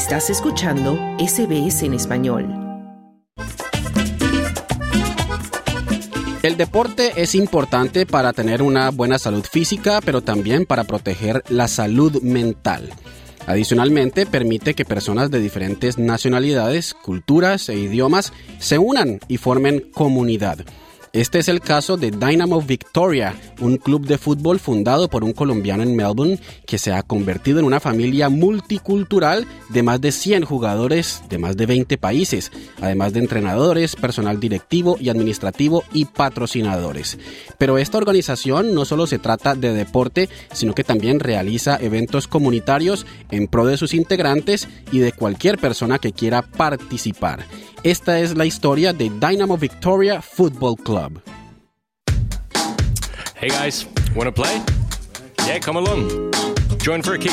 Estás 0.00 0.30
escuchando 0.30 0.98
SBS 1.18 1.82
en 1.82 1.92
español. 1.92 2.48
El 6.42 6.56
deporte 6.56 7.12
es 7.16 7.34
importante 7.34 8.06
para 8.06 8.32
tener 8.32 8.62
una 8.62 8.88
buena 8.92 9.18
salud 9.18 9.44
física, 9.44 10.00
pero 10.02 10.22
también 10.22 10.64
para 10.64 10.84
proteger 10.84 11.44
la 11.50 11.68
salud 11.68 12.22
mental. 12.22 12.88
Adicionalmente, 13.46 14.24
permite 14.24 14.72
que 14.72 14.86
personas 14.86 15.30
de 15.30 15.38
diferentes 15.38 15.98
nacionalidades, 15.98 16.94
culturas 16.94 17.68
e 17.68 17.74
idiomas 17.74 18.32
se 18.58 18.78
unan 18.78 19.20
y 19.28 19.36
formen 19.36 19.80
comunidad. 19.92 20.64
Este 21.12 21.40
es 21.40 21.48
el 21.48 21.60
caso 21.60 21.96
de 21.96 22.12
Dynamo 22.12 22.62
Victoria, 22.62 23.34
un 23.58 23.78
club 23.78 24.06
de 24.06 24.16
fútbol 24.16 24.60
fundado 24.60 25.08
por 25.08 25.24
un 25.24 25.32
colombiano 25.32 25.82
en 25.82 25.96
Melbourne 25.96 26.38
que 26.66 26.78
se 26.78 26.92
ha 26.92 27.02
convertido 27.02 27.58
en 27.58 27.64
una 27.64 27.80
familia 27.80 28.28
multicultural 28.28 29.44
de 29.70 29.82
más 29.82 30.00
de 30.00 30.12
100 30.12 30.44
jugadores 30.44 31.24
de 31.28 31.38
más 31.38 31.56
de 31.56 31.66
20 31.66 31.98
países, 31.98 32.52
además 32.80 33.12
de 33.12 33.18
entrenadores, 33.18 33.96
personal 33.96 34.38
directivo 34.38 34.98
y 35.00 35.08
administrativo 35.08 35.82
y 35.92 36.04
patrocinadores. 36.04 37.18
Pero 37.58 37.78
esta 37.78 37.98
organización 37.98 38.72
no 38.72 38.84
solo 38.84 39.08
se 39.08 39.18
trata 39.18 39.56
de 39.56 39.74
deporte, 39.74 40.28
sino 40.52 40.74
que 40.74 40.84
también 40.84 41.18
realiza 41.18 41.76
eventos 41.80 42.28
comunitarios 42.28 43.04
en 43.32 43.48
pro 43.48 43.66
de 43.66 43.78
sus 43.78 43.94
integrantes 43.94 44.68
y 44.92 45.00
de 45.00 45.10
cualquier 45.10 45.58
persona 45.58 45.98
que 45.98 46.12
quiera 46.12 46.42
participar. 46.42 47.44
Esta 47.82 48.18
es 48.18 48.36
la 48.36 48.44
historia 48.44 48.92
de 48.92 49.08
Dynamo 49.08 49.56
Victoria 49.56 50.20
Football 50.20 50.76
Club. 50.76 50.99
Hey 53.36 53.48
guys, 53.48 53.86
wanna 54.14 54.32
play? 54.32 54.62
Yeah, 55.46 55.58
come 55.58 55.76
along. 55.76 56.30
Join 56.78 57.02
for 57.02 57.14
a 57.14 57.18
kick. 57.18 57.32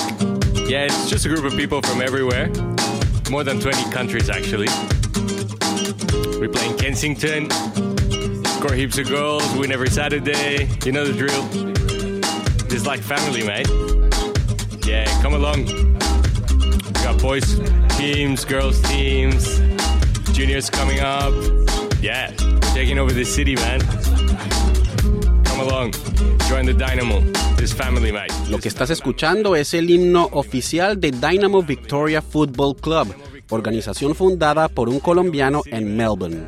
Yeah, 0.69 0.85
it's 0.85 1.09
just 1.09 1.25
a 1.25 1.27
group 1.27 1.43
of 1.43 1.51
people 1.51 1.81
from 1.81 2.01
everywhere. 2.01 2.47
More 3.29 3.43
than 3.43 3.59
20 3.59 3.91
countries 3.91 4.29
actually. 4.29 4.69
We 6.39 6.47
play 6.47 6.67
in 6.67 6.77
Kensington. 6.77 7.49
Score 8.45 8.73
heaps 8.73 8.97
of 8.99 9.09
goals, 9.09 9.53
win 9.55 9.73
every 9.73 9.89
Saturday. 9.89 10.69
You 10.85 10.93
know 10.93 11.03
the 11.03 11.11
drill. 11.11 11.43
It's 12.71 12.85
like 12.85 13.01
family, 13.01 13.43
mate. 13.43 13.67
Yeah, 14.87 15.05
come 15.21 15.33
along. 15.33 15.65
We 15.65 17.03
got 17.03 17.21
boys 17.21 17.59
teams, 17.97 18.45
girls 18.45 18.81
teams, 18.83 19.59
juniors 20.31 20.69
coming 20.69 21.01
up. 21.01 21.33
Yeah, 21.99 22.26
taking 22.77 22.99
over 22.99 23.11
this 23.11 23.33
city, 23.33 23.55
man. 23.55 23.79
Come 25.45 25.61
along, 25.61 25.93
join 26.47 26.67
the 26.67 26.75
Dynamo. 26.75 27.21
This 27.57 27.73
family. 27.73 28.13
Lo 28.51 28.59
que 28.59 28.67
estás 28.67 28.91
escuchando 28.91 29.55
es 29.55 29.73
el 29.73 29.89
himno 29.89 30.29
oficial 30.31 31.01
de 31.01 31.09
Dynamo 31.09 31.63
Victoria 31.63 32.21
Football 32.21 32.75
Club, 32.75 33.07
organización 33.49 34.13
fundada 34.13 34.67
por 34.67 34.89
un 34.89 34.99
colombiano 34.99 35.63
en 35.65 35.97
Melbourne. 35.97 36.45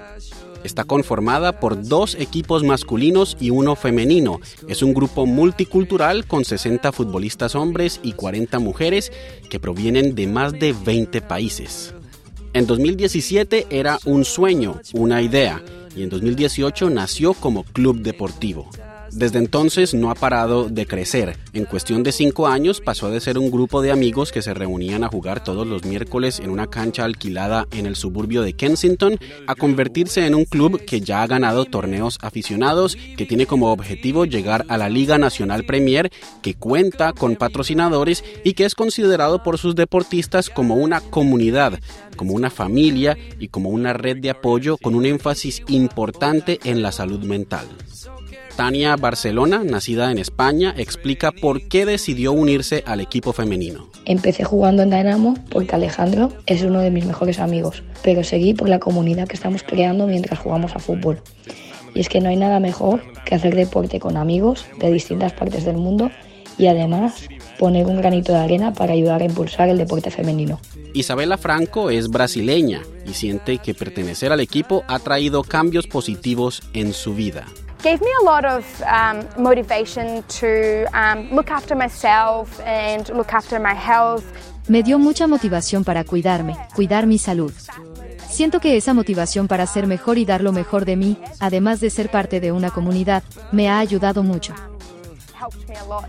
Está 0.64 0.84
conformada 0.84 1.60
por 1.60 1.82
dos 1.88 2.14
equipos 2.14 2.64
masculinos 2.64 3.36
y 3.40 3.50
uno 3.50 3.76
femenino. 3.76 4.40
Es 4.68 4.84
un 4.84 4.94
grupo 4.94 5.26
multicultural 5.26 6.28
con 6.28 6.46
60 6.46 6.92
futbolistas 6.92 7.56
hombres 7.56 8.00
y 8.04 8.14
40 8.14 8.60
mujeres 8.60 9.12
que 9.50 9.60
provienen 9.60 10.14
de 10.14 10.28
más 10.28 10.54
de 10.54 10.74
20 10.74 11.22
países. 11.22 11.96
En 12.52 12.66
2017 12.66 13.67
era 13.69 14.00
un 14.05 14.25
sueño, 14.25 14.81
una 14.94 15.22
idea, 15.22 15.61
y 15.95 16.02
en 16.02 16.09
2018 16.09 16.89
nació 16.89 17.33
como 17.33 17.64
club 17.64 18.02
deportivo. 18.02 18.69
Desde 19.12 19.40
entonces 19.40 19.94
no 19.94 20.12
ha 20.12 20.16
parado 20.16 20.70
de 20.70 20.86
crecer. 20.86 21.38
En 21.54 21.66
cuestión 21.66 22.04
de 22.04 22.12
cinco 22.12 22.48
años 22.48 22.82
pasó 22.82 23.10
de 23.10 23.20
ser 23.20 23.38
un 23.38 23.52
grupo 23.52 23.82
de 23.82 23.92
amigos 23.92 24.32
que 24.32 24.42
se 24.42 24.54
reunían 24.54 25.04
a 25.04 25.08
jugar 25.10 25.44
todos 25.44 25.66
los 25.66 25.84
miércoles 25.84 26.40
en 26.40 26.50
una 26.50 26.68
cancha 26.68 27.06
alquilada 27.06 27.68
en 27.72 27.86
el 27.86 27.96
suburbio 27.96 28.42
de 28.42 28.54
Kensington 28.54 29.20
a 29.48 29.56
convertirse 29.56 30.26
en 30.26 30.36
un 30.36 30.45
club 30.45 30.83
que 30.86 31.02
ya 31.02 31.23
ha 31.23 31.28
ganado 31.28 31.66
torneos 31.66 32.17
aficionados, 32.22 32.98
que 33.17 33.26
tiene 33.26 33.45
como 33.45 33.72
objetivo 33.72 34.26
llegar 34.26 34.66
a 34.70 34.78
la 34.78 34.89
Liga 34.89 35.17
Nacional 35.17 35.64
Premier, 35.66 36.12
que 36.42 36.54
cuenta 36.54 37.14
con 37.14 37.36
patrocinadores 37.36 38.23
y 38.44 38.54
que 38.54 38.66
es 38.66 38.76
considerado 38.76 39.44
por 39.44 39.58
sus 39.58 39.76
deportistas 39.76 40.50
como 40.50 40.76
una 40.76 41.02
comunidad, 41.02 41.80
como 42.16 42.33
una 42.33 42.50
familia 42.50 43.17
y 43.39 43.48
como 43.48 43.70
una 43.70 43.94
red 43.94 44.17
de 44.17 44.30
apoyo 44.30 44.78
con 44.78 44.95
un 44.95 45.06
énfasis 45.06 45.64
importante 45.67 46.60
en 46.64 46.82
la 46.82 46.92
salud 46.92 47.23
mental. 47.23 47.67
Tania 48.59 48.97
Barcelona, 48.97 49.64
nacida 49.64 50.11
en 50.11 50.17
España, 50.17 50.73
explica 50.75 51.31
por 51.31 51.70
qué 51.70 51.86
decidió 51.86 52.33
unirse 52.33 52.83
al 52.86 52.99
equipo 52.99 53.31
femenino. 53.31 53.87
Empecé 54.03 54.43
jugando 54.43 54.83
en 54.83 54.89
Dynamo 54.89 55.36
porque 55.49 55.75
Alejandro 55.75 56.33
es 56.45 56.61
uno 56.64 56.81
de 56.81 56.92
mis 56.92 57.05
mejores 57.05 57.39
amigos, 57.39 57.83
pero 58.03 58.21
seguí 58.25 58.53
por 58.53 58.67
la 58.67 58.80
comunidad 58.80 59.30
que 59.30 59.37
estamos 59.37 59.64
creando 59.64 60.08
mientras 60.08 60.39
jugamos 60.39 60.75
a 60.75 60.80
fútbol. 60.80 61.21
Y 61.95 62.02
es 62.02 62.09
que 62.09 62.20
no 62.20 62.27
hay 62.27 62.36
nada 62.36 62.59
mejor 62.59 63.02
que 63.23 63.33
hacer 63.33 63.55
deporte 63.55 64.02
con 64.02 64.17
amigos 64.17 64.65
de 64.77 64.91
distintas 64.91 65.31
partes 65.31 65.64
del 65.64 65.77
mundo 65.77 66.11
y 66.58 66.67
además 66.67 67.30
poner 67.58 67.86
un 67.86 67.95
granito 67.95 68.33
de 68.33 68.39
arena 68.39 68.73
para 68.73 68.91
ayudar 68.91 69.21
a 69.21 69.26
impulsar 69.26 69.70
el 69.70 69.77
deporte 69.77 70.11
femenino. 70.11 70.59
Isabela 70.93 71.37
Franco 71.37 71.91
es 71.91 72.09
brasileña 72.09 72.81
y 73.08 73.14
siente 73.14 73.59
que 73.59 73.73
pertenecer 73.73 74.33
al 74.33 74.41
equipo 74.41 74.83
ha 74.89 74.99
traído 74.99 75.43
cambios 75.43 75.87
positivos 75.87 76.61
en 76.73 76.91
su 76.91 77.15
vida. 77.15 77.45
Gave 77.82 78.02
me 78.02 78.12
a 78.22 78.26
lot 78.26 78.45
of 78.45 78.64
um, 78.84 79.26
motivation 79.42 80.23
to 80.40 80.86
um, 80.94 81.30
look 81.32 81.50
after 81.50 81.76
myself 81.76 82.60
and 82.66 83.10
look 83.10 83.34
after 83.34 83.60
my 83.60 83.73
health. 83.73 84.23
Me 84.67 84.84
dio 84.84 85.00
mucha 85.00 85.28
motivación 85.28 85.84
para 85.84 86.04
cuidarme, 86.04 86.56
cuidar 86.76 87.08
mi 87.08 87.18
salud. 87.18 87.52
Siento 88.30 88.60
que 88.60 88.78
esa 88.78 88.94
motivación 88.94 89.48
para 89.48 89.66
ser 89.66 89.88
mejor 89.88 90.18
y 90.18 90.26
dar 90.26 90.42
lo 90.42 90.52
mejor 90.52 90.86
de 90.86 90.95
mí, 90.95 91.18
además 91.39 91.80
de 91.80 91.89
ser 91.89 92.12
parte 92.12 92.39
de 92.39 92.52
una 92.52 92.70
comunidad, 92.70 93.23
me 93.52 93.70
ha 93.70 93.80
ayudado 93.80 94.22
mucho. 94.22 94.54
Helped 95.39 95.68
me 95.68 95.76
a 95.76 95.86
lot. 95.86 96.06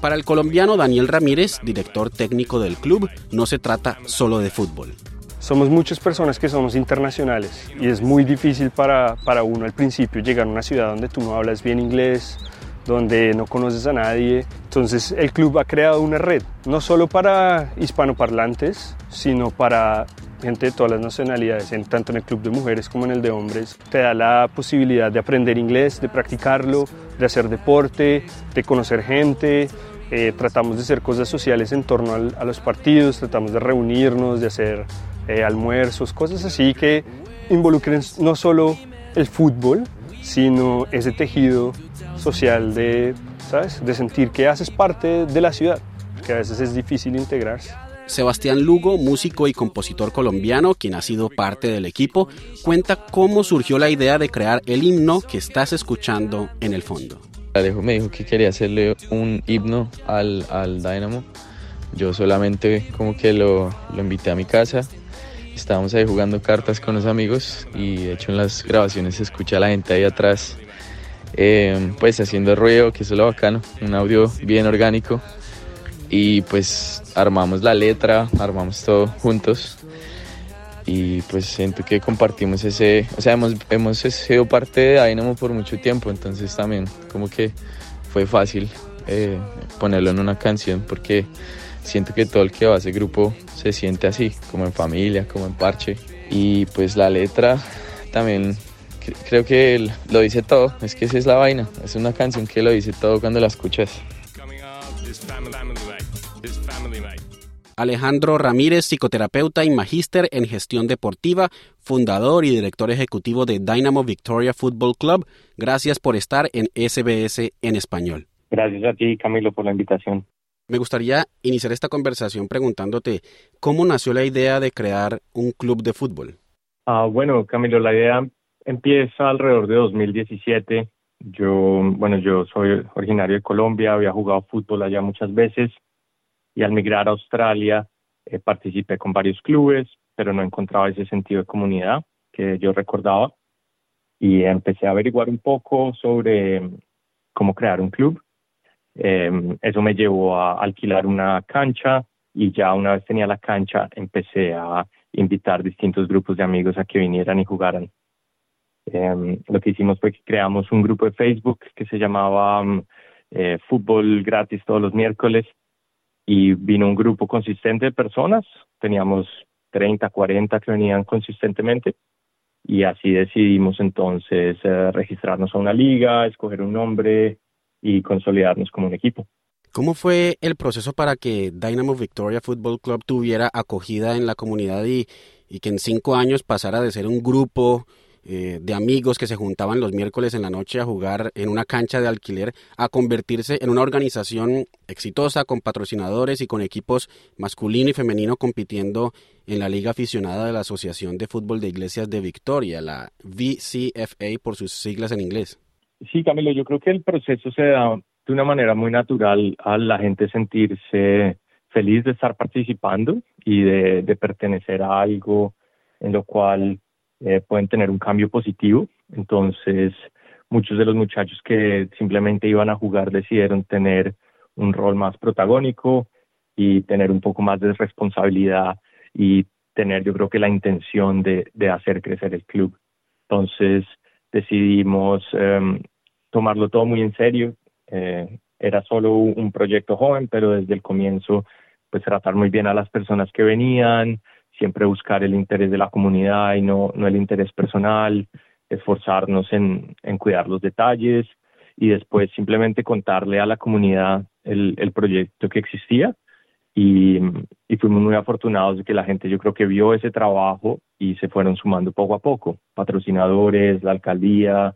Para 0.00 0.14
el 0.14 0.24
colombiano 0.24 0.76
Daniel 0.76 1.08
Ramírez, 1.08 1.58
director 1.62 2.10
técnico 2.10 2.58
del 2.60 2.76
club, 2.76 3.08
no 3.30 3.46
se 3.46 3.58
trata 3.58 3.98
solo 4.06 4.38
de 4.38 4.50
fútbol. 4.50 4.94
Somos 5.46 5.70
muchas 5.70 6.00
personas 6.00 6.40
que 6.40 6.48
somos 6.48 6.74
internacionales 6.74 7.70
y 7.80 7.86
es 7.86 8.00
muy 8.02 8.24
difícil 8.24 8.70
para, 8.70 9.14
para 9.14 9.44
uno 9.44 9.64
al 9.64 9.70
principio 9.72 10.20
llegar 10.20 10.44
a 10.44 10.50
una 10.50 10.60
ciudad 10.60 10.88
donde 10.88 11.06
tú 11.08 11.20
no 11.20 11.36
hablas 11.36 11.62
bien 11.62 11.78
inglés, 11.78 12.36
donde 12.84 13.32
no 13.32 13.46
conoces 13.46 13.86
a 13.86 13.92
nadie. 13.92 14.44
Entonces 14.64 15.14
el 15.16 15.30
club 15.32 15.60
ha 15.60 15.64
creado 15.64 16.00
una 16.00 16.18
red, 16.18 16.42
no 16.66 16.80
solo 16.80 17.06
para 17.06 17.70
hispanoparlantes, 17.76 18.96
sino 19.08 19.52
para 19.52 20.06
gente 20.42 20.66
de 20.66 20.72
todas 20.72 20.90
las 20.90 21.00
nacionalidades, 21.00 21.70
en- 21.70 21.84
tanto 21.84 22.10
en 22.10 22.16
el 22.16 22.22
club 22.24 22.42
de 22.42 22.50
mujeres 22.50 22.88
como 22.88 23.04
en 23.04 23.12
el 23.12 23.22
de 23.22 23.30
hombres. 23.30 23.78
Te 23.88 23.98
da 23.98 24.14
la 24.14 24.48
posibilidad 24.52 25.12
de 25.12 25.20
aprender 25.20 25.58
inglés, 25.58 26.00
de 26.00 26.08
practicarlo, 26.08 26.86
de 27.20 27.24
hacer 27.24 27.48
deporte, 27.48 28.24
de 28.52 28.64
conocer 28.64 29.04
gente. 29.04 29.68
Eh, 30.10 30.32
tratamos 30.36 30.74
de 30.74 30.82
hacer 30.82 31.02
cosas 31.02 31.28
sociales 31.28 31.70
en 31.70 31.84
torno 31.84 32.14
al- 32.14 32.34
a 32.36 32.44
los 32.44 32.58
partidos, 32.58 33.20
tratamos 33.20 33.52
de 33.52 33.60
reunirnos, 33.60 34.40
de 34.40 34.48
hacer 34.48 34.84
eh, 35.28 35.44
almuerzos, 35.44 36.12
cosas 36.12 36.44
así 36.44 36.74
que 36.74 37.04
involucren 37.50 38.02
no 38.18 38.34
solo 38.36 38.76
el 39.14 39.26
fútbol, 39.26 39.84
sino 40.22 40.86
ese 40.92 41.12
tejido 41.12 41.72
social 42.16 42.74
de, 42.74 43.14
¿sabes? 43.48 43.84
de 43.84 43.94
sentir 43.94 44.30
que 44.30 44.48
haces 44.48 44.70
parte 44.70 45.26
de 45.26 45.40
la 45.40 45.52
ciudad, 45.52 45.78
que 46.24 46.32
a 46.32 46.36
veces 46.36 46.60
es 46.60 46.74
difícil 46.74 47.16
integrarse. 47.16 47.72
Sebastián 48.06 48.60
Lugo, 48.62 48.98
músico 48.98 49.48
y 49.48 49.52
compositor 49.52 50.12
colombiano, 50.12 50.74
quien 50.74 50.94
ha 50.94 51.02
sido 51.02 51.28
parte 51.28 51.68
del 51.68 51.86
equipo, 51.86 52.28
cuenta 52.62 52.96
cómo 52.96 53.42
surgió 53.42 53.78
la 53.78 53.90
idea 53.90 54.18
de 54.18 54.28
crear 54.28 54.62
el 54.66 54.84
himno 54.84 55.20
que 55.20 55.38
estás 55.38 55.72
escuchando 55.72 56.48
en 56.60 56.72
el 56.72 56.82
fondo. 56.82 57.20
Alejo 57.54 57.82
me 57.82 57.94
dijo 57.94 58.10
que 58.10 58.24
quería 58.24 58.50
hacerle 58.50 58.96
un 59.10 59.42
himno 59.46 59.90
al, 60.06 60.46
al 60.50 60.82
Dynamo. 60.82 61.24
Yo 61.94 62.12
solamente 62.12 62.88
como 62.96 63.16
que 63.16 63.32
lo, 63.32 63.74
lo 63.94 64.00
invité 64.00 64.30
a 64.30 64.34
mi 64.34 64.44
casa. 64.44 64.82
Estábamos 65.56 65.94
ahí 65.94 66.04
jugando 66.06 66.40
cartas 66.40 66.80
con 66.80 66.94
los 66.94 67.06
amigos 67.06 67.66
y 67.74 67.96
de 68.04 68.12
hecho 68.12 68.30
en 68.30 68.36
las 68.36 68.62
grabaciones 68.62 69.16
se 69.16 69.22
escucha 69.22 69.56
a 69.56 69.60
la 69.60 69.68
gente 69.68 69.94
ahí 69.94 70.04
atrás 70.04 70.56
eh, 71.32 71.92
pues 71.98 72.20
haciendo 72.20 72.54
ruido, 72.54 72.92
que 72.92 73.02
eso 73.02 73.14
es 73.14 73.18
lo 73.18 73.24
bacano, 73.24 73.62
un 73.80 73.94
audio 73.94 74.30
bien 74.42 74.66
orgánico. 74.66 75.20
Y 76.08 76.42
pues 76.42 77.02
armamos 77.14 77.62
la 77.62 77.74
letra, 77.74 78.28
armamos 78.38 78.84
todo 78.84 79.08
juntos 79.08 79.78
y 80.84 81.22
pues 81.22 81.46
siento 81.46 81.84
que 81.84 82.00
compartimos 82.00 82.62
ese, 82.62 83.08
o 83.16 83.20
sea, 83.20 83.32
hemos, 83.32 83.54
hemos 83.70 83.98
sido 83.98 84.46
parte 84.46 84.80
de 84.80 85.08
Dynamo 85.08 85.34
por 85.34 85.52
mucho 85.52 85.80
tiempo, 85.80 86.10
entonces 86.10 86.54
también 86.54 86.84
como 87.10 87.28
que 87.28 87.50
fue 88.12 88.24
fácil 88.24 88.70
eh, 89.08 89.36
ponerlo 89.80 90.10
en 90.10 90.20
una 90.20 90.38
canción 90.38 90.84
porque 90.86 91.26
siento 91.86 92.12
que 92.14 92.26
todo 92.26 92.42
el 92.42 92.50
que 92.52 92.66
va 92.66 92.74
a 92.74 92.78
ese 92.78 92.92
grupo 92.92 93.34
se 93.54 93.72
siente 93.72 94.06
así, 94.06 94.32
como 94.50 94.64
en 94.66 94.72
familia, 94.72 95.26
como 95.26 95.46
en 95.46 95.54
parche. 95.54 95.96
Y 96.30 96.66
pues 96.66 96.96
la 96.96 97.08
letra 97.08 97.58
también 98.12 98.52
cre- 99.04 99.16
creo 99.28 99.44
que 99.44 99.88
lo 100.10 100.20
dice 100.20 100.42
todo, 100.42 100.74
es 100.82 100.94
que 100.94 101.04
esa 101.06 101.18
es 101.18 101.26
la 101.26 101.36
vaina, 101.36 101.68
es 101.84 101.94
una 101.94 102.12
canción 102.12 102.46
que 102.46 102.62
lo 102.62 102.70
dice 102.70 102.92
todo 102.92 103.20
cuando 103.20 103.40
la 103.40 103.46
escuchas. 103.46 104.02
Alejandro 107.78 108.38
Ramírez, 108.38 108.86
psicoterapeuta 108.86 109.62
y 109.64 109.70
magíster 109.70 110.28
en 110.32 110.46
gestión 110.46 110.86
deportiva, 110.86 111.50
fundador 111.78 112.46
y 112.46 112.50
director 112.50 112.90
ejecutivo 112.90 113.44
de 113.44 113.58
Dynamo 113.58 114.02
Victoria 114.02 114.54
Football 114.54 114.94
Club. 114.98 115.26
Gracias 115.58 115.98
por 116.00 116.16
estar 116.16 116.48
en 116.54 116.68
SBS 116.74 117.52
en 117.60 117.76
español. 117.76 118.28
Gracias 118.50 118.82
a 118.82 118.94
ti, 118.94 119.18
Camilo, 119.18 119.52
por 119.52 119.66
la 119.66 119.72
invitación. 119.72 120.24
Me 120.68 120.78
gustaría 120.78 121.24
iniciar 121.42 121.72
esta 121.72 121.88
conversación 121.88 122.48
preguntándote 122.48 123.20
cómo 123.60 123.84
nació 123.84 124.12
la 124.12 124.24
idea 124.24 124.58
de 124.58 124.72
crear 124.72 125.20
un 125.32 125.52
club 125.52 125.82
de 125.82 125.92
fútbol. 125.92 126.38
Ah, 126.86 127.06
bueno, 127.06 127.46
Camilo, 127.46 127.78
la 127.78 127.94
idea 127.94 128.26
empieza 128.64 129.30
alrededor 129.30 129.68
de 129.68 129.76
2017. 129.76 130.88
Yo, 131.20 131.82
bueno, 131.96 132.18
yo 132.18 132.46
soy 132.46 132.84
originario 132.96 133.36
de 133.36 133.42
Colombia, 133.42 133.94
había 133.94 134.10
jugado 134.10 134.42
fútbol 134.42 134.82
allá 134.82 135.00
muchas 135.00 135.32
veces 135.32 135.70
y 136.54 136.64
al 136.64 136.72
migrar 136.72 137.06
a 137.06 137.12
Australia 137.12 137.86
eh, 138.24 138.40
participé 138.40 138.98
con 138.98 139.12
varios 139.12 139.40
clubes, 139.42 139.88
pero 140.16 140.32
no 140.32 140.42
encontraba 140.42 140.88
ese 140.88 141.06
sentido 141.06 141.42
de 141.42 141.46
comunidad 141.46 142.02
que 142.32 142.58
yo 142.58 142.72
recordaba 142.72 143.32
y 144.18 144.42
empecé 144.42 144.88
a 144.88 144.90
averiguar 144.90 145.28
un 145.28 145.38
poco 145.38 145.94
sobre 145.94 146.60
cómo 147.32 147.54
crear 147.54 147.80
un 147.80 147.90
club. 147.90 148.20
Eh, 148.98 149.58
eso 149.62 149.82
me 149.82 149.94
llevó 149.94 150.36
a 150.36 150.60
alquilar 150.62 151.06
una 151.06 151.42
cancha 151.42 152.04
y 152.32 152.52
ya 152.52 152.74
una 152.74 152.92
vez 152.92 153.04
tenía 153.04 153.26
la 153.26 153.38
cancha 153.38 153.88
empecé 153.94 154.54
a 154.54 154.86
invitar 155.12 155.62
distintos 155.62 156.06
grupos 156.08 156.36
de 156.36 156.42
amigos 156.42 156.76
a 156.78 156.84
que 156.84 156.98
vinieran 156.98 157.38
y 157.38 157.44
jugaran. 157.44 157.90
Eh, 158.86 159.38
lo 159.48 159.60
que 159.60 159.70
hicimos 159.70 159.98
fue 159.98 160.12
que 160.12 160.20
creamos 160.24 160.70
un 160.70 160.82
grupo 160.82 161.06
de 161.06 161.12
Facebook 161.12 161.60
que 161.74 161.86
se 161.86 161.98
llamaba 161.98 162.62
eh, 163.30 163.58
Fútbol 163.68 164.22
Gratis 164.22 164.62
todos 164.64 164.80
los 164.80 164.94
miércoles 164.94 165.46
y 166.24 166.54
vino 166.54 166.86
un 166.86 166.94
grupo 166.94 167.26
consistente 167.26 167.86
de 167.86 167.92
personas, 167.92 168.44
teníamos 168.80 169.26
30, 169.70 170.08
40 170.10 170.60
que 170.60 170.70
venían 170.70 171.04
consistentemente 171.04 171.96
y 172.64 172.82
así 172.82 173.12
decidimos 173.12 173.80
entonces 173.80 174.58
eh, 174.62 174.90
registrarnos 174.92 175.54
a 175.54 175.58
una 175.58 175.72
liga, 175.72 176.26
escoger 176.26 176.62
un 176.62 176.72
nombre 176.72 177.38
y 177.82 178.02
consolidarnos 178.02 178.70
como 178.70 178.86
un 178.86 178.94
equipo. 178.94 179.26
¿Cómo 179.76 179.92
fue 179.92 180.38
el 180.40 180.56
proceso 180.56 180.94
para 180.94 181.16
que 181.16 181.52
Dynamo 181.52 181.94
Victoria 181.94 182.40
Football 182.40 182.80
Club 182.80 183.04
tuviera 183.04 183.50
acogida 183.52 184.16
en 184.16 184.24
la 184.24 184.34
comunidad 184.34 184.86
y, 184.86 185.06
que 185.60 185.68
en 185.68 185.78
cinco 185.78 186.16
años 186.16 186.42
pasara 186.42 186.80
de 186.80 186.90
ser 186.90 187.06
un 187.06 187.22
grupo 187.22 187.86
eh, 188.24 188.58
de 188.62 188.72
amigos 188.72 189.18
que 189.18 189.26
se 189.26 189.36
juntaban 189.36 189.78
los 189.78 189.92
miércoles 189.92 190.32
en 190.32 190.40
la 190.40 190.48
noche 190.48 190.80
a 190.80 190.86
jugar 190.86 191.30
en 191.34 191.50
una 191.50 191.66
cancha 191.66 192.00
de 192.00 192.08
alquiler 192.08 192.54
a 192.78 192.88
convertirse 192.88 193.58
en 193.60 193.68
una 193.68 193.82
organización 193.82 194.66
exitosa 194.88 195.44
con 195.44 195.60
patrocinadores 195.60 196.40
y 196.40 196.46
con 196.46 196.62
equipos 196.62 197.10
masculino 197.36 197.90
y 197.90 197.92
femenino 197.92 198.38
compitiendo 198.38 199.12
en 199.46 199.58
la 199.58 199.68
liga 199.68 199.90
aficionada 199.90 200.46
de 200.46 200.54
la 200.54 200.60
Asociación 200.60 201.18
de 201.18 201.26
Fútbol 201.26 201.60
de 201.60 201.68
Iglesias 201.68 202.08
de 202.08 202.22
Victoria, 202.22 202.80
la 202.80 203.12
VCFA 203.22 204.38
por 204.42 204.56
sus 204.56 204.72
siglas 204.72 205.12
en 205.12 205.20
inglés. 205.20 205.58
Sí, 206.12 206.22
Camilo, 206.22 206.50
yo 206.52 206.64
creo 206.64 206.80
que 206.80 206.90
el 206.90 207.02
proceso 207.02 207.50
se 207.50 207.62
da 207.62 207.96
de 208.26 208.32
una 208.32 208.44
manera 208.44 208.74
muy 208.74 208.90
natural 208.90 209.56
a 209.58 209.78
la 209.78 209.98
gente 209.98 210.28
sentirse 210.28 211.38
feliz 211.68 212.04
de 212.04 212.12
estar 212.12 212.36
participando 212.36 213.22
y 213.44 213.62
de 213.62 214.16
pertenecer 214.16 214.82
a 214.82 215.00
algo 215.00 215.54
en 216.00 216.12
lo 216.12 216.24
cual 216.24 216.78
eh, 217.20 217.40
pueden 217.46 217.68
tener 217.68 217.90
un 217.90 217.98
cambio 217.98 218.28
positivo. 218.28 218.88
Entonces, 219.12 219.92
muchos 220.50 220.78
de 220.78 220.84
los 220.84 220.94
muchachos 220.94 221.40
que 221.44 221.88
simplemente 221.98 222.48
iban 222.48 222.70
a 222.70 222.76
jugar 222.76 223.10
decidieron 223.10 223.64
tener 223.64 224.14
un 224.54 224.72
rol 224.72 224.94
más 224.94 225.16
protagónico 225.18 226.08
y 226.56 226.82
tener 226.82 227.10
un 227.10 227.20
poco 227.20 227.42
más 227.42 227.60
de 227.60 227.72
responsabilidad 227.72 228.78
y 229.12 229.46
tener 229.74 230.02
yo 230.04 230.12
creo 230.14 230.28
que 230.28 230.38
la 230.38 230.48
intención 230.48 231.22
de, 231.22 231.50
de 231.52 231.70
hacer 231.70 232.00
crecer 232.00 232.34
el 232.34 232.44
club. 232.44 232.76
Entonces 233.28 233.84
decidimos 234.36 235.24
em, 235.32 235.80
tomarlo 236.30 236.68
todo 236.68 236.84
muy 236.84 237.00
en 237.00 237.14
serio. 237.14 237.54
Eh, 237.88 238.38
era 238.58 238.82
solo 238.82 239.14
un 239.14 239.52
proyecto 239.52 239.96
joven, 239.96 240.28
pero 240.28 240.50
desde 240.50 240.74
el 240.74 240.82
comienzo 240.82 241.44
pues 241.90 242.02
tratar 242.02 242.34
muy 242.34 242.50
bien 242.50 242.66
a 242.66 242.74
las 242.74 242.88
personas 242.90 243.30
que 243.32 243.42
venían, 243.42 244.20
siempre 244.58 244.84
buscar 244.84 245.22
el 245.22 245.34
interés 245.34 245.70
de 245.70 245.78
la 245.78 245.88
comunidad 245.88 246.54
y 246.54 246.62
no, 246.62 246.92
no 246.94 247.06
el 247.06 247.16
interés 247.16 247.52
personal, 247.52 248.26
esforzarnos 248.68 249.52
en, 249.52 249.94
en 250.02 250.18
cuidar 250.18 250.48
los 250.48 250.60
detalles 250.60 251.26
y 251.76 251.88
después 251.88 252.30
simplemente 252.34 252.82
contarle 252.82 253.38
a 253.38 253.46
la 253.46 253.56
comunidad 253.56 254.24
el, 254.44 254.74
el 254.78 254.92
proyecto 254.92 255.48
que 255.48 255.60
existía 255.60 256.14
y, 256.78 257.16
y, 257.68 257.76
fuimos 257.78 258.02
muy 258.02 258.14
afortunados 258.14 258.76
de 258.76 258.84
que 258.84 258.92
la 258.92 259.04
gente 259.04 259.30
yo 259.30 259.38
creo 259.38 259.54
que 259.54 259.64
vio 259.64 259.94
ese 259.94 260.10
trabajo 260.10 260.78
y 260.98 261.14
se 261.14 261.28
fueron 261.28 261.56
sumando 261.56 261.90
poco 261.90 262.14
a 262.14 262.18
poco, 262.18 262.58
patrocinadores, 262.74 263.82
la 263.82 263.92
alcaldía 263.92 264.74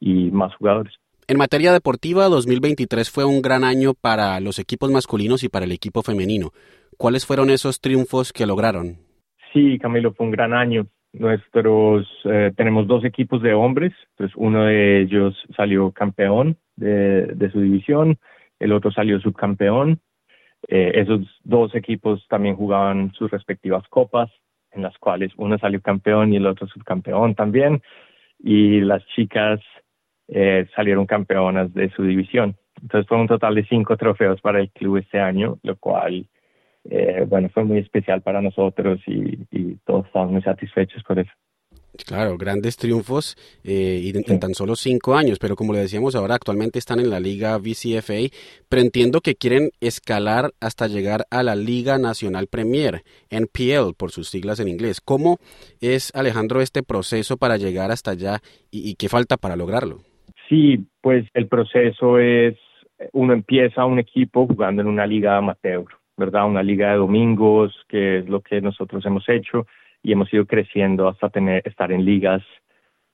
y 0.00 0.30
más 0.30 0.54
jugadores. 0.56 0.94
En 1.28 1.36
materia 1.36 1.74
deportiva, 1.74 2.28
2023 2.28 3.10
fue 3.10 3.26
un 3.26 3.42
gran 3.42 3.62
año 3.62 3.92
para 3.92 4.40
los 4.40 4.58
equipos 4.58 4.90
masculinos 4.90 5.44
y 5.44 5.50
para 5.50 5.66
el 5.66 5.72
equipo 5.72 6.02
femenino. 6.02 6.50
¿Cuáles 6.96 7.26
fueron 7.26 7.50
esos 7.50 7.78
triunfos 7.78 8.32
que 8.32 8.46
lograron? 8.46 8.96
Sí, 9.52 9.78
Camilo, 9.78 10.14
fue 10.14 10.24
un 10.24 10.32
gran 10.32 10.54
año. 10.54 10.86
Nuestros, 11.12 12.08
eh, 12.24 12.52
tenemos 12.56 12.86
dos 12.86 13.04
equipos 13.04 13.42
de 13.42 13.52
hombres, 13.52 13.92
pues 14.16 14.32
uno 14.34 14.64
de 14.64 15.02
ellos 15.02 15.34
salió 15.54 15.92
campeón 15.92 16.56
de, 16.76 17.26
de 17.26 17.50
su 17.50 17.60
división, 17.60 18.18
el 18.58 18.72
otro 18.72 18.90
salió 18.90 19.20
subcampeón. 19.20 20.00
Eh, 20.68 20.92
esos 20.94 21.20
dos 21.44 21.74
equipos 21.74 22.26
también 22.28 22.56
jugaban 22.56 23.12
sus 23.12 23.30
respectivas 23.30 23.86
copas, 23.88 24.30
en 24.72 24.82
las 24.82 24.96
cuales 24.98 25.32
uno 25.36 25.58
salió 25.58 25.80
campeón 25.80 26.32
y 26.32 26.36
el 26.36 26.46
otro 26.46 26.66
subcampeón 26.66 27.34
también, 27.34 27.82
y 28.38 28.80
las 28.80 29.04
chicas 29.06 29.60
eh, 30.28 30.66
salieron 30.74 31.06
campeonas 31.06 31.72
de 31.74 31.90
su 31.90 32.02
división. 32.02 32.56
Entonces 32.82 33.08
fue 33.08 33.18
un 33.18 33.28
total 33.28 33.54
de 33.54 33.64
cinco 33.66 33.96
trofeos 33.96 34.40
para 34.40 34.60
el 34.60 34.70
club 34.70 34.98
este 34.98 35.20
año, 35.20 35.58
lo 35.62 35.76
cual 35.76 36.26
eh, 36.90 37.24
bueno, 37.26 37.48
fue 37.48 37.64
muy 37.64 37.78
especial 37.78 38.20
para 38.22 38.42
nosotros 38.42 39.00
y, 39.06 39.76
todos 39.86 40.06
estamos 40.06 40.32
muy 40.32 40.42
satisfechos 40.42 41.02
por 41.04 41.18
eso. 41.18 41.30
Claro, 42.06 42.36
grandes 42.36 42.76
triunfos 42.76 43.36
eh, 43.62 44.12
en, 44.14 44.40
tan 44.40 44.54
solo 44.54 44.74
cinco 44.74 45.14
años, 45.14 45.38
pero 45.38 45.54
como 45.54 45.72
le 45.72 45.78
decíamos 45.78 46.14
ahora, 46.14 46.34
actualmente 46.34 46.78
están 46.78 46.98
en 46.98 47.08
la 47.08 47.20
Liga 47.20 47.56
VCFA, 47.56 48.34
pero 48.68 48.82
entiendo 48.82 49.20
que 49.20 49.36
quieren 49.36 49.70
escalar 49.80 50.50
hasta 50.60 50.88
llegar 50.88 51.24
a 51.30 51.42
la 51.42 51.54
Liga 51.54 51.98
Nacional 51.98 52.48
Premier, 52.48 53.02
NPL 53.30 53.94
por 53.96 54.10
sus 54.10 54.28
siglas 54.28 54.58
en 54.60 54.68
inglés. 54.68 55.00
¿Cómo 55.00 55.38
es, 55.80 56.10
Alejandro, 56.14 56.60
este 56.60 56.82
proceso 56.82 57.36
para 57.36 57.56
llegar 57.56 57.90
hasta 57.90 58.10
allá 58.10 58.40
y, 58.70 58.90
y 58.90 58.94
qué 58.96 59.08
falta 59.08 59.36
para 59.36 59.56
lograrlo? 59.56 59.98
Sí, 60.48 60.84
pues 61.00 61.26
el 61.32 61.46
proceso 61.46 62.18
es, 62.18 62.56
uno 63.12 63.32
empieza 63.32 63.84
un 63.84 63.98
equipo 63.98 64.46
jugando 64.46 64.82
en 64.82 64.88
una 64.88 65.06
liga 65.06 65.36
amateur 65.36 65.86
¿verdad? 66.16 66.46
Una 66.46 66.62
liga 66.62 66.90
de 66.90 66.98
domingos, 66.98 67.74
que 67.88 68.18
es 68.18 68.28
lo 68.28 68.40
que 68.40 68.60
nosotros 68.60 69.04
hemos 69.06 69.28
hecho 69.28 69.66
y 70.04 70.12
hemos 70.12 70.32
ido 70.32 70.46
creciendo 70.46 71.08
hasta 71.08 71.30
tener, 71.30 71.62
estar 71.64 71.90
en 71.90 72.04
ligas 72.04 72.42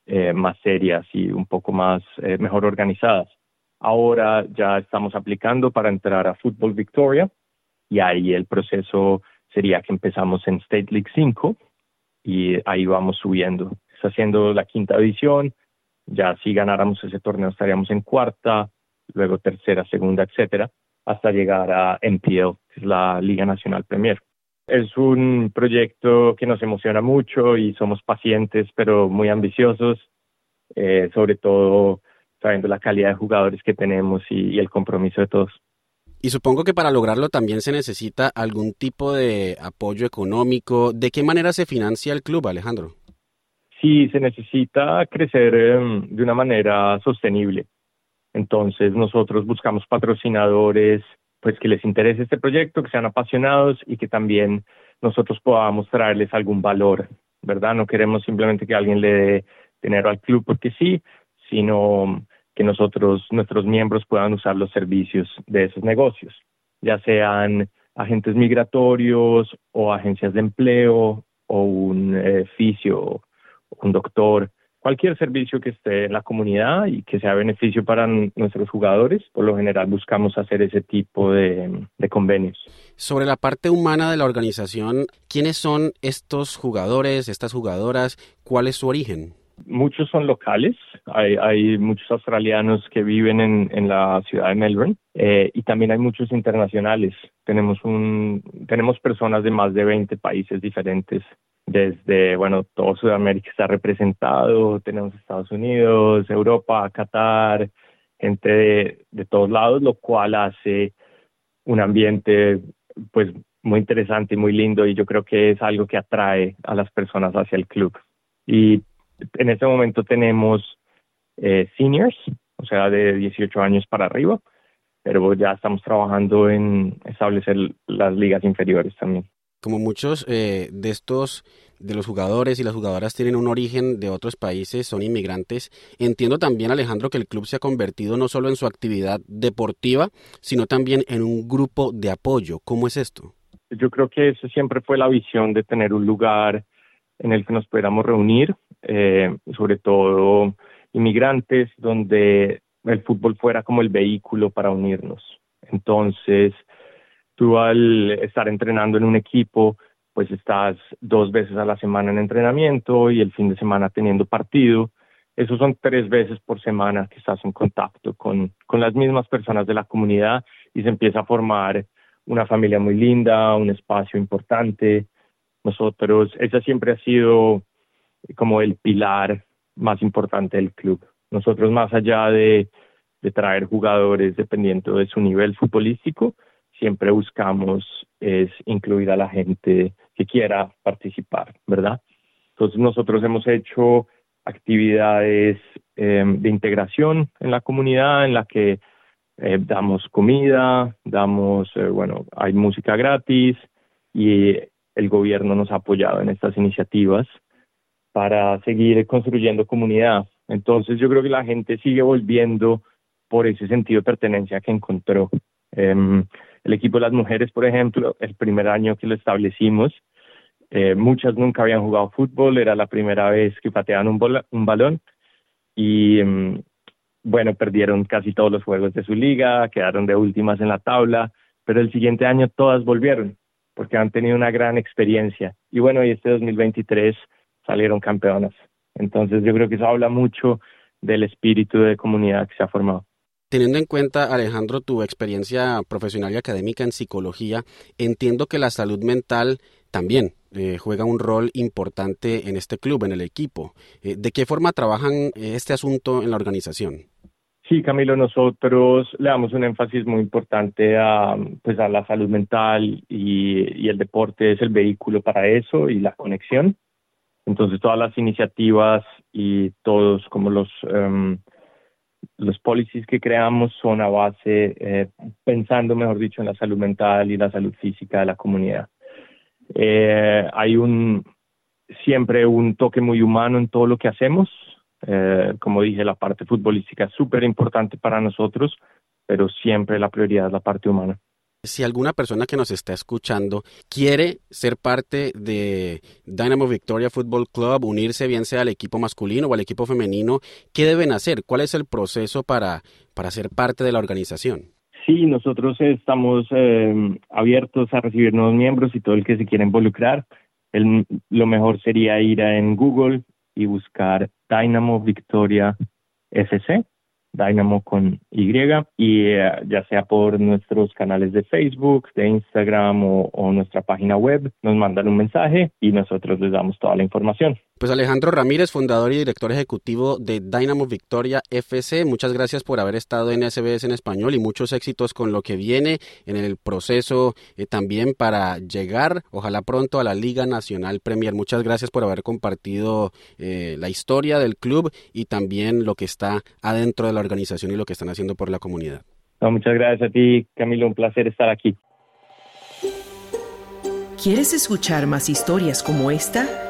eh, 0.06 0.32
más 0.32 0.58
serias 0.58 1.06
y 1.12 1.30
un 1.30 1.46
poco 1.46 1.72
más 1.72 2.02
eh, 2.20 2.36
mejor 2.36 2.66
organizadas. 2.66 3.28
Ahora 3.78 4.44
ya 4.50 4.78
estamos 4.78 5.14
aplicando 5.14 5.70
para 5.70 5.88
entrar 5.88 6.26
a 6.26 6.34
Fútbol 6.34 6.74
Victoria 6.74 7.30
y 7.88 8.00
ahí 8.00 8.34
el 8.34 8.44
proceso 8.44 9.22
sería 9.54 9.80
que 9.82 9.92
empezamos 9.92 10.46
en 10.48 10.56
State 10.56 10.88
League 10.90 11.10
5 11.14 11.56
y 12.24 12.56
ahí 12.68 12.84
vamos 12.86 13.18
subiendo. 13.18 13.70
Está 13.94 14.08
haciendo 14.08 14.52
la 14.52 14.64
quinta 14.64 14.98
división, 14.98 15.54
ya 16.06 16.36
si 16.42 16.52
ganáramos 16.52 17.02
ese 17.04 17.20
torneo 17.20 17.50
estaríamos 17.50 17.90
en 17.90 18.00
cuarta, 18.00 18.68
luego 19.14 19.38
tercera, 19.38 19.84
segunda, 19.84 20.24
etcétera 20.24 20.70
hasta 21.06 21.32
llegar 21.32 21.70
a 21.72 21.98
NPL, 22.02 22.56
que 22.68 22.80
es 22.80 22.82
la 22.84 23.20
Liga 23.20 23.46
Nacional 23.46 23.84
Premier. 23.84 24.20
Es 24.70 24.96
un 24.96 25.50
proyecto 25.52 26.36
que 26.36 26.46
nos 26.46 26.62
emociona 26.62 27.00
mucho 27.00 27.56
y 27.56 27.74
somos 27.74 28.00
pacientes, 28.02 28.68
pero 28.76 29.08
muy 29.08 29.28
ambiciosos, 29.28 29.98
eh, 30.76 31.10
sobre 31.12 31.34
todo 31.34 32.00
sabiendo 32.40 32.68
la 32.68 32.78
calidad 32.78 33.08
de 33.08 33.14
jugadores 33.16 33.60
que 33.64 33.74
tenemos 33.74 34.22
y, 34.30 34.58
el 34.58 34.70
compromiso 34.70 35.20
de 35.20 35.26
todos. 35.26 35.52
Y 36.22 36.30
supongo 36.30 36.64
que 36.64 36.74
para 36.74 36.90
lograrlo 36.90 37.28
también 37.28 37.60
se 37.62 37.72
necesita 37.72 38.30
algún 38.34 38.72
tipo 38.74 39.12
de 39.12 39.56
apoyo 39.60 40.06
económico. 40.06 40.92
¿De 40.92 41.10
qué 41.10 41.22
manera 41.22 41.52
se 41.52 41.66
financia 41.66 42.12
el 42.12 42.22
club, 42.22 42.46
Alejandro? 42.46 42.92
Sí, 43.80 44.08
se 44.10 44.20
necesita 44.20 45.04
crecer 45.06 45.54
em, 45.54 46.06
de 46.08 46.22
una 46.22 46.34
manera 46.34 47.00
sostenible. 47.00 47.66
Entonces 48.32 48.92
nosotros 48.92 49.46
buscamos 49.46 49.84
patrocinadores 49.88 51.02
pues 51.40 51.58
que 51.58 51.68
les 51.68 51.84
interese 51.84 52.22
este 52.22 52.38
proyecto, 52.38 52.82
que 52.82 52.90
sean 52.90 53.06
apasionados 53.06 53.78
y 53.86 53.96
que 53.96 54.08
también 54.08 54.64
nosotros 55.00 55.40
podamos 55.40 55.88
traerles 55.88 56.32
algún 56.34 56.60
valor, 56.62 57.08
¿verdad? 57.42 57.74
No 57.74 57.86
queremos 57.86 58.22
simplemente 58.24 58.66
que 58.66 58.74
alguien 58.74 59.00
le 59.00 59.12
dé 59.12 59.44
dinero 59.82 60.10
al 60.10 60.20
club 60.20 60.44
porque 60.46 60.70
sí, 60.72 61.02
sino 61.48 62.24
que 62.54 62.64
nosotros, 62.64 63.26
nuestros 63.30 63.64
miembros 63.64 64.04
puedan 64.06 64.34
usar 64.34 64.56
los 64.56 64.70
servicios 64.70 65.28
de 65.46 65.64
esos 65.64 65.82
negocios, 65.82 66.34
ya 66.82 66.98
sean 67.00 67.68
agentes 67.94 68.34
migratorios 68.34 69.56
o 69.72 69.92
agencias 69.92 70.34
de 70.34 70.40
empleo 70.40 71.24
o 71.46 71.62
un 71.62 72.16
eh, 72.16 72.44
fisio, 72.56 73.22
un 73.82 73.92
doctor, 73.92 74.50
cualquier 74.80 75.16
servicio 75.16 75.60
que 75.60 75.70
esté 75.70 76.06
en 76.06 76.12
la 76.12 76.22
comunidad 76.22 76.86
y 76.86 77.02
que 77.02 77.20
sea 77.20 77.34
beneficio 77.34 77.84
para 77.84 78.06
nuestros 78.06 78.68
jugadores, 78.68 79.22
por 79.32 79.44
lo 79.44 79.56
general 79.56 79.86
buscamos 79.86 80.36
hacer 80.36 80.62
ese 80.62 80.80
tipo 80.80 81.32
de, 81.32 81.86
de, 81.98 82.08
convenios. 82.08 82.58
Sobre 82.96 83.26
la 83.26 83.36
parte 83.36 83.70
humana 83.70 84.10
de 84.10 84.16
la 84.16 84.24
organización, 84.24 85.06
¿quiénes 85.28 85.56
son 85.56 85.92
estos 86.02 86.56
jugadores, 86.56 87.28
estas 87.28 87.52
jugadoras? 87.52 88.16
¿Cuál 88.42 88.66
es 88.66 88.76
su 88.76 88.88
origen? 88.88 89.34
Muchos 89.66 90.08
son 90.08 90.26
locales, 90.26 90.74
hay, 91.04 91.36
hay 91.36 91.76
muchos 91.76 92.10
australianos 92.10 92.82
que 92.90 93.02
viven 93.02 93.40
en, 93.40 93.70
en 93.74 93.88
la 93.88 94.22
ciudad 94.28 94.48
de 94.48 94.54
Melbourne 94.54 94.96
eh, 95.12 95.50
y 95.52 95.62
también 95.62 95.90
hay 95.90 95.98
muchos 95.98 96.32
internacionales. 96.32 97.14
Tenemos, 97.44 97.78
un, 97.84 98.42
tenemos 98.66 98.98
personas 99.00 99.44
de 99.44 99.50
más 99.50 99.74
de 99.74 99.84
20 99.84 100.16
países 100.16 100.62
diferentes 100.62 101.22
desde, 101.70 102.34
bueno, 102.34 102.64
todo 102.74 102.96
Sudamérica 102.96 103.48
está 103.48 103.68
representado, 103.68 104.80
tenemos 104.80 105.14
Estados 105.14 105.52
Unidos, 105.52 106.28
Europa, 106.28 106.90
Qatar, 106.90 107.70
gente 108.18 108.98
de, 109.12 109.24
todos 109.26 109.48
lados, 109.48 109.80
lo 109.80 109.94
cual 109.94 110.34
hace 110.34 110.94
un 111.64 111.78
ambiente 111.78 112.58
pues 113.12 113.32
muy 113.62 113.78
interesante 113.78 114.34
y 114.34 114.36
muy 114.36 114.52
lindo 114.52 114.84
y 114.84 114.94
yo 114.94 115.06
creo 115.06 115.22
que 115.22 115.52
es 115.52 115.62
algo 115.62 115.86
que 115.86 115.96
atrae 115.96 116.56
a 116.64 116.74
las 116.74 116.90
personas 116.90 117.32
hacia 117.34 117.54
el 117.54 117.68
club. 117.68 117.96
Y 118.46 118.82
en 119.38 119.50
este 119.50 119.64
momento 119.64 120.02
tenemos 120.02 120.76
eh, 121.36 121.68
seniors, 121.78 122.16
o 122.56 122.64
sea, 122.64 122.90
de 122.90 123.14
18 123.14 123.62
años 123.62 123.86
para 123.86 124.06
arriba, 124.06 124.40
pero 125.04 125.34
ya 125.34 125.52
estamos 125.52 125.82
trabajando 125.82 126.50
en 126.50 126.96
establecer 127.04 127.56
las 127.86 128.12
ligas 128.16 128.42
inferiores 128.42 128.96
también. 128.96 129.24
Como 129.60 129.78
muchos 129.78 130.24
eh, 130.26 130.68
de 130.72 130.88
estos, 130.90 131.44
de 131.78 131.94
los 131.94 132.06
jugadores 132.06 132.58
y 132.58 132.64
las 132.64 132.74
jugadoras 132.74 133.14
tienen 133.14 133.36
un 133.36 133.46
origen 133.46 134.00
de 134.00 134.08
otros 134.08 134.36
países, 134.36 134.86
son 134.86 135.02
inmigrantes, 135.02 135.70
entiendo 135.98 136.38
también, 136.38 136.70
Alejandro, 136.70 137.10
que 137.10 137.18
el 137.18 137.26
club 137.26 137.46
se 137.46 137.56
ha 137.56 137.58
convertido 137.58 138.16
no 138.16 138.28
solo 138.28 138.48
en 138.48 138.56
su 138.56 138.66
actividad 138.66 139.20
deportiva, 139.26 140.08
sino 140.40 140.66
también 140.66 141.02
en 141.08 141.22
un 141.22 141.46
grupo 141.46 141.92
de 141.92 142.10
apoyo. 142.10 142.58
¿Cómo 142.64 142.86
es 142.86 142.96
esto? 142.96 143.34
Yo 143.70 143.90
creo 143.90 144.08
que 144.08 144.30
eso 144.30 144.48
siempre 144.48 144.80
fue 144.80 144.96
la 144.98 145.08
visión 145.08 145.52
de 145.52 145.62
tener 145.62 145.92
un 145.92 146.06
lugar 146.06 146.64
en 147.18 147.32
el 147.32 147.44
que 147.44 147.52
nos 147.52 147.66
pudiéramos 147.66 148.04
reunir, 148.04 148.54
eh, 148.82 149.36
sobre 149.54 149.76
todo 149.76 150.54
inmigrantes, 150.92 151.70
donde 151.76 152.62
el 152.84 153.02
fútbol 153.02 153.36
fuera 153.36 153.62
como 153.62 153.82
el 153.82 153.90
vehículo 153.90 154.50
para 154.50 154.70
unirnos. 154.70 155.22
Entonces, 155.70 156.54
tú 157.40 157.56
al 157.56 158.10
estar 158.20 158.48
entrenando 158.48 158.98
en 158.98 159.04
un 159.04 159.16
equipo, 159.16 159.78
pues 160.12 160.30
estás 160.30 160.76
dos 161.00 161.32
veces 161.32 161.56
a 161.56 161.64
la 161.64 161.78
semana 161.78 162.10
en 162.10 162.18
entrenamiento 162.18 163.10
y 163.10 163.22
el 163.22 163.32
fin 163.32 163.48
de 163.48 163.56
semana 163.56 163.88
teniendo 163.88 164.26
partido. 164.26 164.90
Esos 165.36 165.56
son 165.58 165.74
tres 165.80 166.10
veces 166.10 166.38
por 166.44 166.60
semana 166.60 167.08
que 167.10 167.18
estás 167.18 167.42
en 167.42 167.52
contacto 167.52 168.12
con, 168.12 168.52
con 168.66 168.80
las 168.80 168.94
mismas 168.94 169.26
personas 169.26 169.66
de 169.66 169.72
la 169.72 169.84
comunidad 169.84 170.44
y 170.74 170.82
se 170.82 170.90
empieza 170.90 171.20
a 171.20 171.24
formar 171.24 171.86
una 172.26 172.44
familia 172.44 172.78
muy 172.78 172.94
linda, 172.94 173.56
un 173.56 173.70
espacio 173.70 174.20
importante, 174.20 175.06
nosotros, 175.64 176.34
ese 176.38 176.60
siempre 176.60 176.92
ha 176.92 176.98
sido 176.98 177.62
como 178.36 178.60
el 178.60 178.76
pilar 178.76 179.46
más 179.76 180.02
importante 180.02 180.58
del 180.58 180.74
club. 180.74 181.00
Nosotros, 181.30 181.70
más 181.70 181.90
allá 181.94 182.26
de, 182.26 182.68
de 183.22 183.30
traer 183.30 183.64
jugadores 183.64 184.36
dependiendo 184.36 184.96
de 184.98 185.06
su 185.06 185.22
nivel 185.22 185.56
futbolístico, 185.56 186.34
siempre 186.80 187.12
buscamos 187.12 187.84
es 188.18 188.50
incluir 188.64 189.10
a 189.10 189.16
la 189.16 189.28
gente 189.28 189.94
que 190.14 190.26
quiera 190.26 190.72
participar, 190.82 191.54
¿verdad? 191.66 192.00
Entonces 192.56 192.80
nosotros 192.80 193.22
hemos 193.22 193.46
hecho 193.46 194.08
actividades 194.44 195.58
eh, 195.96 196.24
de 196.26 196.48
integración 196.48 197.30
en 197.38 197.50
la 197.50 197.60
comunidad 197.60 198.24
en 198.24 198.34
la 198.34 198.44
que 198.46 198.80
eh, 199.38 199.58
damos 199.60 200.06
comida, 200.10 200.96
damos, 201.04 201.70
eh, 201.76 201.84
bueno, 201.88 202.26
hay 202.36 202.52
música 202.52 202.96
gratis 202.96 203.56
y 204.12 204.56
el 204.94 205.08
gobierno 205.08 205.54
nos 205.54 205.70
ha 205.70 205.76
apoyado 205.76 206.20
en 206.20 206.30
estas 206.30 206.56
iniciativas 206.56 207.26
para 208.12 208.60
seguir 208.62 209.06
construyendo 209.06 209.66
comunidad. 209.66 210.26
Entonces 210.48 210.98
yo 210.98 211.08
creo 211.08 211.22
que 211.22 211.28
la 211.28 211.44
gente 211.44 211.78
sigue 211.78 212.02
volviendo 212.02 212.82
por 213.28 213.46
ese 213.46 213.68
sentido 213.68 214.00
de 214.00 214.04
pertenencia 214.04 214.60
que 214.60 214.72
encontró. 214.72 215.30
El 216.64 216.72
equipo 216.74 216.98
de 216.98 217.02
las 217.02 217.12
mujeres, 217.12 217.50
por 217.52 217.64
ejemplo, 217.64 218.16
el 218.20 218.34
primer 218.34 218.68
año 218.68 218.96
que 218.96 219.06
lo 219.06 219.14
establecimos, 219.14 219.92
eh, 220.70 220.94
muchas 220.94 221.34
nunca 221.34 221.62
habían 221.62 221.82
jugado 221.82 222.10
fútbol, 222.10 222.58
era 222.58 222.74
la 222.74 222.86
primera 222.86 223.30
vez 223.30 223.58
que 223.60 223.72
pateaban 223.72 224.08
un, 224.08 224.42
un 224.50 224.66
balón 224.66 225.00
y 225.74 226.20
em, 226.20 226.62
bueno, 227.22 227.54
perdieron 227.54 228.04
casi 228.04 228.32
todos 228.32 228.52
los 228.52 228.64
juegos 228.64 228.92
de 228.94 229.04
su 229.04 229.14
liga, 229.14 229.68
quedaron 229.68 230.06
de 230.06 230.16
últimas 230.16 230.60
en 230.60 230.68
la 230.68 230.78
tabla, 230.78 231.32
pero 231.64 231.80
el 231.80 231.92
siguiente 231.92 232.26
año 232.26 232.48
todas 232.48 232.84
volvieron 232.84 233.36
porque 233.74 233.96
han 233.96 234.10
tenido 234.10 234.36
una 234.36 234.50
gran 234.50 234.78
experiencia. 234.78 235.54
Y 235.70 235.80
bueno, 235.80 236.04
y 236.04 236.10
este 236.10 236.30
2023 236.30 237.16
salieron 237.66 238.00
campeonas. 238.00 238.52
Entonces 238.94 239.42
yo 239.42 239.54
creo 239.54 239.68
que 239.68 239.76
eso 239.76 239.86
habla 239.86 240.08
mucho 240.08 240.60
del 241.00 241.22
espíritu 241.22 241.78
de 241.78 241.96
comunidad 241.96 242.48
que 242.48 242.56
se 242.56 242.62
ha 242.62 242.68
formado. 242.68 243.06
Teniendo 243.50 243.78
en 243.78 243.84
cuenta, 243.84 244.32
Alejandro, 244.32 244.80
tu 244.80 245.02
experiencia 245.02 245.80
profesional 245.88 246.32
y 246.32 246.36
académica 246.36 246.84
en 246.84 246.92
psicología, 246.92 247.64
entiendo 247.98 248.46
que 248.46 248.60
la 248.60 248.70
salud 248.70 249.02
mental 249.02 249.58
también 249.90 250.34
eh, 250.52 250.78
juega 250.78 251.04
un 251.04 251.18
rol 251.18 251.50
importante 251.52 252.48
en 252.48 252.56
este 252.56 252.78
club, 252.78 253.02
en 253.02 253.10
el 253.10 253.20
equipo. 253.20 253.72
Eh, 254.04 254.14
¿De 254.16 254.30
qué 254.30 254.46
forma 254.46 254.70
trabajan 254.70 255.32
este 255.34 255.72
asunto 255.72 256.22
en 256.22 256.30
la 256.30 256.36
organización? 256.36 257.10
Sí, 257.68 257.82
Camilo, 257.82 258.16
nosotros 258.16 259.08
le 259.18 259.30
damos 259.30 259.52
un 259.52 259.64
énfasis 259.64 260.06
muy 260.06 260.20
importante 260.20 260.96
a, 260.96 261.36
pues, 261.62 261.76
a 261.80 261.88
la 261.88 262.06
salud 262.06 262.28
mental 262.28 263.02
y, 263.08 263.88
el 263.88 263.98
deporte 263.98 264.52
es 264.52 264.62
el 264.62 264.68
vehículo 264.68 265.22
para 265.22 265.48
eso 265.48 265.88
y 265.88 265.98
la 265.98 266.12
conexión. 266.12 266.76
Entonces, 267.46 267.80
todas 267.80 267.98
las 267.98 268.16
iniciativas 268.16 269.04
y 269.32 269.70
todos 269.82 270.24
como 270.30 270.50
los, 270.50 270.68
um, 270.84 271.38
los 272.36 272.58
policies 272.58 273.06
que 273.06 273.20
creamos 273.20 273.72
son 273.80 274.00
a 274.00 274.08
base, 274.08 274.74
eh, 274.78 275.08
pensando, 275.44 275.94
mejor 275.94 276.18
dicho, 276.18 276.42
en 276.42 276.46
la 276.46 276.54
salud 276.54 276.76
mental 276.76 277.30
y 277.30 277.36
la 277.36 277.50
salud 277.50 277.74
física 277.80 278.20
de 278.20 278.26
la 278.26 278.36
comunidad. 278.36 278.88
Eh, 279.74 280.48
hay 280.52 280.76
un 280.76 281.24
siempre 282.04 282.46
un 282.46 282.76
toque 282.76 283.00
muy 283.00 283.20
humano 283.20 283.58
en 283.58 283.68
todo 283.68 283.86
lo 283.86 283.96
que 283.96 284.08
hacemos 284.08 284.48
eh, 285.06 285.54
como 285.58 285.82
dije, 285.82 286.04
la 286.04 286.14
parte 286.14 286.44
futbolística 286.44 287.04
es 287.04 287.12
súper 287.12 287.42
importante 287.44 287.96
para 287.96 288.20
nosotros, 288.20 288.76
pero 289.26 289.48
siempre 289.48 289.98
la 289.98 290.10
prioridad 290.10 290.46
es 290.46 290.52
la 290.52 290.60
parte 290.60 290.88
humana. 290.88 291.18
Si 291.62 291.82
alguna 291.84 292.14
persona 292.14 292.46
que 292.46 292.56
nos 292.56 292.70
está 292.70 292.94
escuchando 292.94 293.64
quiere 293.90 294.38
ser 294.48 294.78
parte 294.78 295.30
de 295.34 296.00
Dynamo 296.24 296.66
Victoria 296.66 297.10
Football 297.10 297.48
Club, 297.52 297.84
unirse 297.84 298.26
bien 298.26 298.46
sea 298.46 298.62
al 298.62 298.68
equipo 298.68 298.98
masculino 298.98 299.46
o 299.46 299.52
al 299.52 299.60
equipo 299.60 299.84
femenino, 299.84 300.38
¿qué 300.72 300.86
deben 300.86 301.12
hacer? 301.12 301.42
¿Cuál 301.44 301.60
es 301.60 301.74
el 301.74 301.84
proceso 301.84 302.44
para, 302.44 302.80
para 303.12 303.30
ser 303.30 303.50
parte 303.50 303.84
de 303.84 303.92
la 303.92 303.98
organización? 303.98 304.72
Sí, 305.04 305.26
nosotros 305.26 305.78
estamos 305.82 306.46
eh, 306.50 307.18
abiertos 307.28 307.92
a 307.92 308.00
recibir 308.00 308.32
nuevos 308.32 308.54
miembros 308.54 308.94
y 308.94 309.00
todo 309.00 309.14
el 309.14 309.24
que 309.26 309.36
se 309.36 309.44
quiera 309.44 309.62
involucrar. 309.62 310.24
Lo 310.72 311.46
mejor 311.46 311.78
sería 311.82 312.22
ir 312.22 312.40
en 312.40 312.74
Google 312.74 313.22
y 313.54 313.66
buscar 313.66 314.30
Dynamo 314.48 315.00
Victoria 315.00 315.76
FC, 316.30 316.84
Dynamo 317.32 317.82
con 317.82 318.20
Y, 318.30 318.50
y 318.96 319.26
eh, 319.26 319.52
ya 319.66 319.84
sea 319.88 320.02
por 320.02 320.40
nuestros 320.40 320.92
canales 320.94 321.32
de 321.32 321.44
Facebook, 321.44 322.08
de 322.14 322.28
Instagram 322.28 323.02
o, 323.04 323.52
nuestra 323.52 323.82
página 323.82 324.16
web, 324.16 324.52
nos 324.62 324.76
mandan 324.76 325.08
un 325.08 325.16
mensaje 325.16 325.70
y 325.80 325.92
nosotros 325.92 326.40
les 326.40 326.52
damos 326.52 326.78
toda 326.78 326.96
la 326.96 327.02
información. 327.02 327.58
Pues 327.80 327.90
Alejandro 327.90 328.30
Ramírez, 328.30 328.70
fundador 328.70 329.10
y 329.10 329.16
director 329.16 329.50
ejecutivo 329.50 330.18
de 330.18 330.40
Dynamo 330.40 330.84
Victoria 330.84 331.40
FC, 331.48 332.04
muchas 332.04 332.34
gracias 332.34 332.62
por 332.62 332.78
haber 332.78 332.94
estado 332.94 333.30
en 333.30 333.50
SBS 333.50 333.84
en 333.84 333.92
español 333.92 334.34
y 334.34 334.38
muchos 334.38 334.74
éxitos 334.74 335.14
con 335.14 335.32
lo 335.32 335.40
que 335.40 335.56
viene 335.56 335.96
en 336.26 336.36
el 336.36 336.58
proceso 336.58 337.32
eh, 337.56 337.64
también 337.64 338.12
para 338.12 338.58
llegar, 338.58 339.22
ojalá 339.30 339.62
pronto, 339.62 339.98
a 339.98 340.04
la 340.04 340.14
Liga 340.14 340.44
Nacional 340.44 341.00
Premier. 341.00 341.32
Muchas 341.32 341.62
gracias 341.62 341.90
por 341.90 342.04
haber 342.04 342.22
compartido 342.22 343.12
eh, 343.38 343.76
la 343.78 343.88
historia 343.88 344.38
del 344.38 344.58
club 344.58 344.92
y 345.14 345.24
también 345.24 345.86
lo 345.86 345.94
que 345.94 346.04
está 346.04 346.42
adentro 346.60 347.06
de 347.06 347.14
la 347.14 347.20
organización 347.20 347.72
y 347.72 347.76
lo 347.76 347.86
que 347.86 347.94
están 347.94 348.10
haciendo 348.10 348.34
por 348.34 348.50
la 348.50 348.58
comunidad. 348.58 349.06
muchas 349.40 349.72
gracias 349.72 350.10
a 350.10 350.12
ti, 350.12 350.46
Camilo, 350.54 350.86
un 350.86 350.94
placer 350.94 351.26
estar 351.28 351.48
aquí. 351.48 351.74
¿Quieres 354.22 354.52
escuchar 354.52 355.06
más 355.06 355.30
historias 355.30 355.82
como 355.82 356.10
esta? 356.10 356.69